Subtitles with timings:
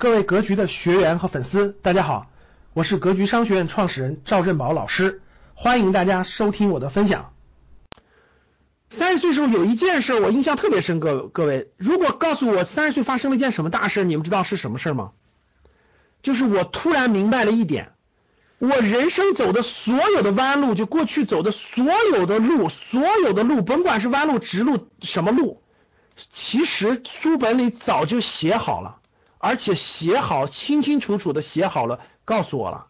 [0.00, 2.28] 各位格局的学员和粉丝，大家好，
[2.72, 5.22] 我是格局商学院创始人赵振宝老师，
[5.54, 7.32] 欢迎大家收听我的分享。
[8.90, 15.10] 三十岁时候有一件事我印象特别深，各各位，如果告诉我三十岁发生了一件什么大事，你们知道是什么事吗？
[16.22, 17.90] 就是我突然明白了一点，
[18.60, 21.84] 我人生走的所有的弯路，就过去走的所
[22.14, 25.60] 有的路，所有的路，甭管是弯路、直路，什么路，
[26.30, 28.94] 其实书本里早就写好了。
[29.38, 32.86] 而且写好，清清楚楚的写好了，告诉我了。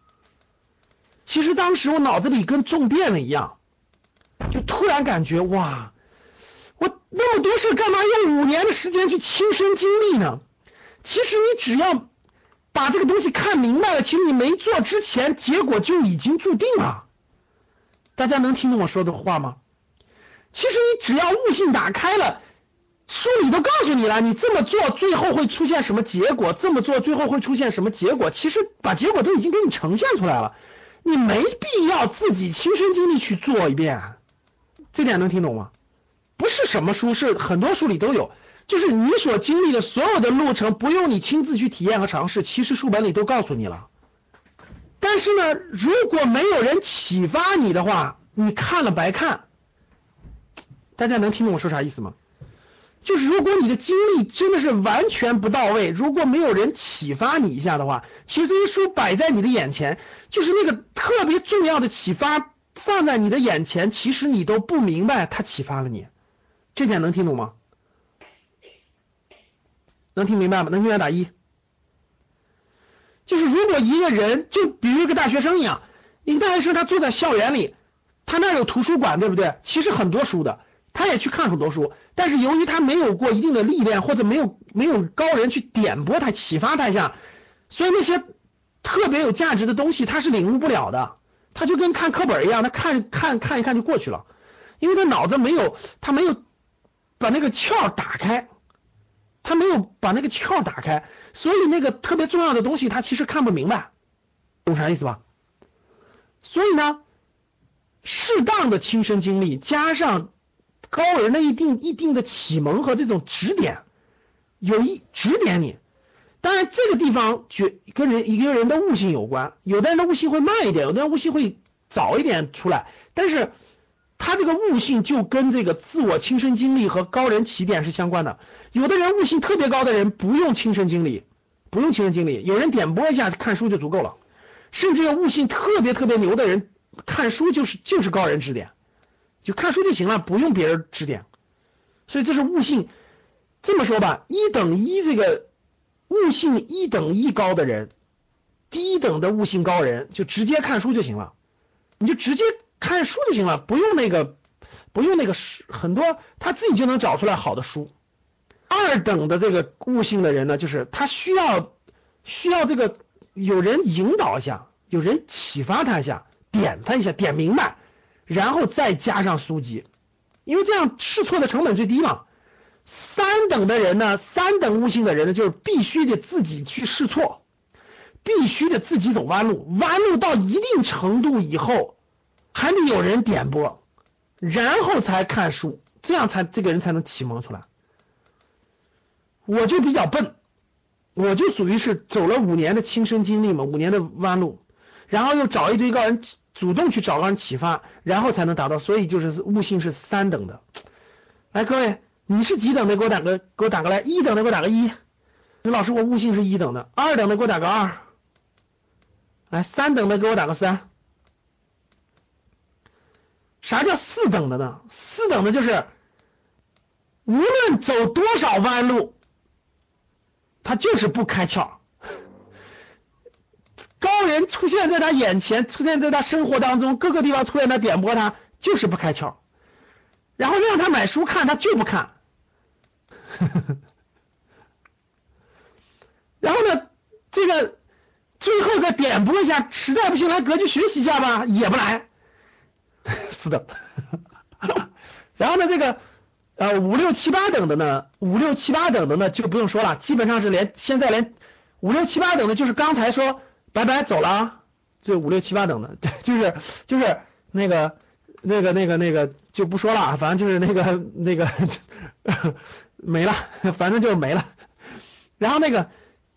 [1.25, 3.59] 其实当时我脑子里跟中电了一样，
[4.51, 5.93] 就突然感觉哇，
[6.79, 10.41] 我那么多事干嘛用五年的时间去亲身经历呢？
[11.05, 12.09] 其实你只要
[12.73, 17.05] 把这个东西看明白了，其实你没做之前，结果就已经注定了。
[18.17, 19.57] 大家能听懂我说的话吗？
[20.53, 22.41] 其实你只要悟性打开了。
[23.09, 26.53] 书里都告诉你了，你这么做最后会出现什么结果？
[26.53, 28.31] 这么做最后会出现什么结果？
[28.31, 30.55] 其实把结果都已经给你呈现出来了，
[31.03, 34.01] 你没必要自己亲身经历去做一遍。
[34.93, 35.71] 这点能听懂吗？
[36.37, 38.31] 不是什么书，是很多书里都有，
[38.67, 43.87] 就是你所经历的所有的路程，不用你亲自去体验和尝试，其实书本里都告诉你了。
[45.01, 49.45] 但是呢，如果没有人启发你的话，你看了白看。
[50.95, 52.13] 大家能听懂我说啥意思吗？
[53.03, 59.99] 就是如果你的经历真的是完全不到位，如果没有人启发你一下的话，其实这些书摆在你的眼前，
[60.31, 66.07] 就是那个特别重要的启发放在你的眼前，其实你都不明白它启发了你，
[66.75, 67.53] 这点能听懂吗？
[70.15, 70.69] 能听明白吗？
[70.71, 71.29] 能听明白打一。
[73.25, 75.83] 就是如果一个人就比如一个大学生一样，
[76.25, 77.75] 一个大学生他坐在校园里，
[78.27, 79.55] 他那有图书馆对不对？
[79.63, 80.61] 其实很多书的。
[80.99, 87.15] 他也去看很多书，但是由于他没有过一定的历练，或者没有没有高人去点拨他、启发他一下，
[87.69, 88.25] 所以那些
[88.83, 91.15] 特别有价值的东西他是领悟不了的。
[91.55, 94.27] 他就跟看课本一样，他看看看一看就过去了，
[94.81, 96.43] 因为他脑子没有，他没有
[97.17, 98.49] 把那个窍打开，
[99.45, 103.93] 他没有把那个窍打开，所以那个特别重要的东西他其实看不明白，
[104.65, 105.21] 懂啥意思吧？
[106.43, 107.03] 所以呢，
[108.03, 110.31] 适当的亲身经历加上。
[110.91, 113.79] 高人的一定一定的启蒙和这种指点，
[114.59, 115.77] 有一指点你。
[116.41, 121.59] 当然，这个地方觉跟人一个人的悟性有关，有的人的悟性会慢一点，有的人悟性会
[121.91, 122.87] 早一点出来。
[123.13, 123.51] 但是，
[124.19, 128.39] 他这个悟性就跟这个自我亲身经历和高人起点是相关的。
[128.73, 131.25] 有的人悟性特别高的人不用亲身经历，
[131.71, 134.15] 不用亲身经历，有人点拨一下看书就足够了。
[134.71, 136.69] 甚至有悟性特别特别牛的人
[137.05, 138.71] 看书就是就是高人指点。
[139.49, 141.25] 就看书就行了，不用别人指点，
[142.07, 142.91] 所以这是悟性。
[143.63, 145.47] 这么说吧，一等一这个
[146.09, 147.89] 悟性一等一高的人，
[148.69, 151.33] 低等的悟性高人就直接看书就行了，
[151.97, 152.45] 你就直接
[152.79, 154.37] 看书就行了，不用那个
[154.93, 155.35] 不用那个
[155.67, 157.91] 很多他自己就能找出来好的书。
[158.69, 161.73] 二等的这个悟性的人呢，就是他需要
[162.23, 162.99] 需要这个
[163.33, 167.78] 有人引导一下，有人启发他一下，点他一下，点明白。
[168.29, 169.85] 然后再加上书籍，
[170.45, 172.25] 因为这样试错的成本最低嘛。
[172.85, 177.43] 三等的人呢，三等悟性的人呢，就是必须得自己去试错，
[178.23, 181.97] 必须得自己走弯路，弯路到一定程度以后，
[182.53, 183.83] 还得有人点拨，
[184.39, 187.63] 然后才看书，这样才这个人才能启蒙出来。
[189.47, 190.35] 我就比较笨，
[191.15, 194.63] 我就属于是走了五年的亲身经历嘛，五年的弯路，
[195.07, 196.21] 然后又找一堆高人。
[196.59, 200.61] 主动去找人启发，然后才能达到，所以就是悟性是三等的。
[201.53, 202.97] 来，各位，你是几等的？
[202.97, 204.01] 给我打个，给我打个来。
[204.01, 204.91] 一等的给我打个一。
[205.63, 206.89] 老师，我悟性是一等的。
[206.97, 207.99] 二等的给我打个二。
[209.51, 210.89] 来，三等的给我打个三。
[213.63, 214.81] 啥叫四等的呢？
[214.91, 215.85] 四等的就是
[217.25, 219.15] 无论走多少弯路，
[220.65, 221.78] 他就是不开窍。
[224.01, 229.35] 高人出现在他眼前，出现在他生活当中各个地方出现，他点拨他就是不开窍，
[230.37, 232.11] 然后让他买书看，他就不看，
[236.39, 236.83] 然后呢，
[237.33, 237.77] 这个
[238.39, 242.07] 最后再点拨一下，实在不行来格局学习一下吧，也不来，
[243.43, 243.67] 是的，
[245.37, 245.99] 然后呢，这个
[246.55, 251.35] 呃五六七八等的呢，五六七八等的呢就不用说了，基本上是连现在连
[251.81, 253.41] 五六七八等的，就是刚才说。
[253.73, 254.65] 拜拜，走了啊！
[255.01, 256.55] 这五六七八等的，对，就是
[256.87, 257.19] 就是
[257.53, 257.97] 那个
[258.43, 261.49] 那个那个那个就不说了，反正就是那个那个
[262.97, 263.35] 没了，
[263.79, 264.47] 反正就是没了。
[265.39, 265.89] 然后那个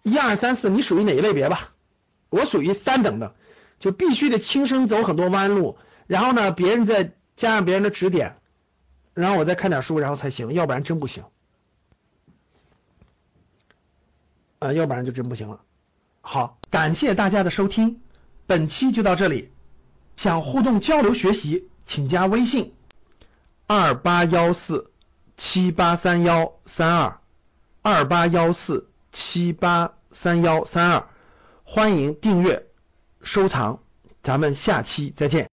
[0.04, 1.74] 一二三四，你属于哪一类别吧？
[2.30, 3.33] 我属于三等的，
[3.80, 8.38] 就必须得亲身走很多弯路，然后呢，别人再加上别人的指点，
[9.16, 11.24] 然后我再看点书，然后才行，要不然真不行。
[14.60, 15.60] 啊，要不然就真不行了。
[16.33, 18.00] 好，感谢大家的收听，
[18.48, 19.51] 本期就到这里。
[20.16, 22.74] 想互动交流学习，请加微信
[23.68, 24.92] 二八幺四
[25.36, 27.19] 七八三幺三二
[27.81, 31.10] 二八幺四七八三幺三二，
[31.66, 32.66] 欢迎订阅
[33.22, 33.80] 收藏，
[34.24, 35.50] 咱们下期再见。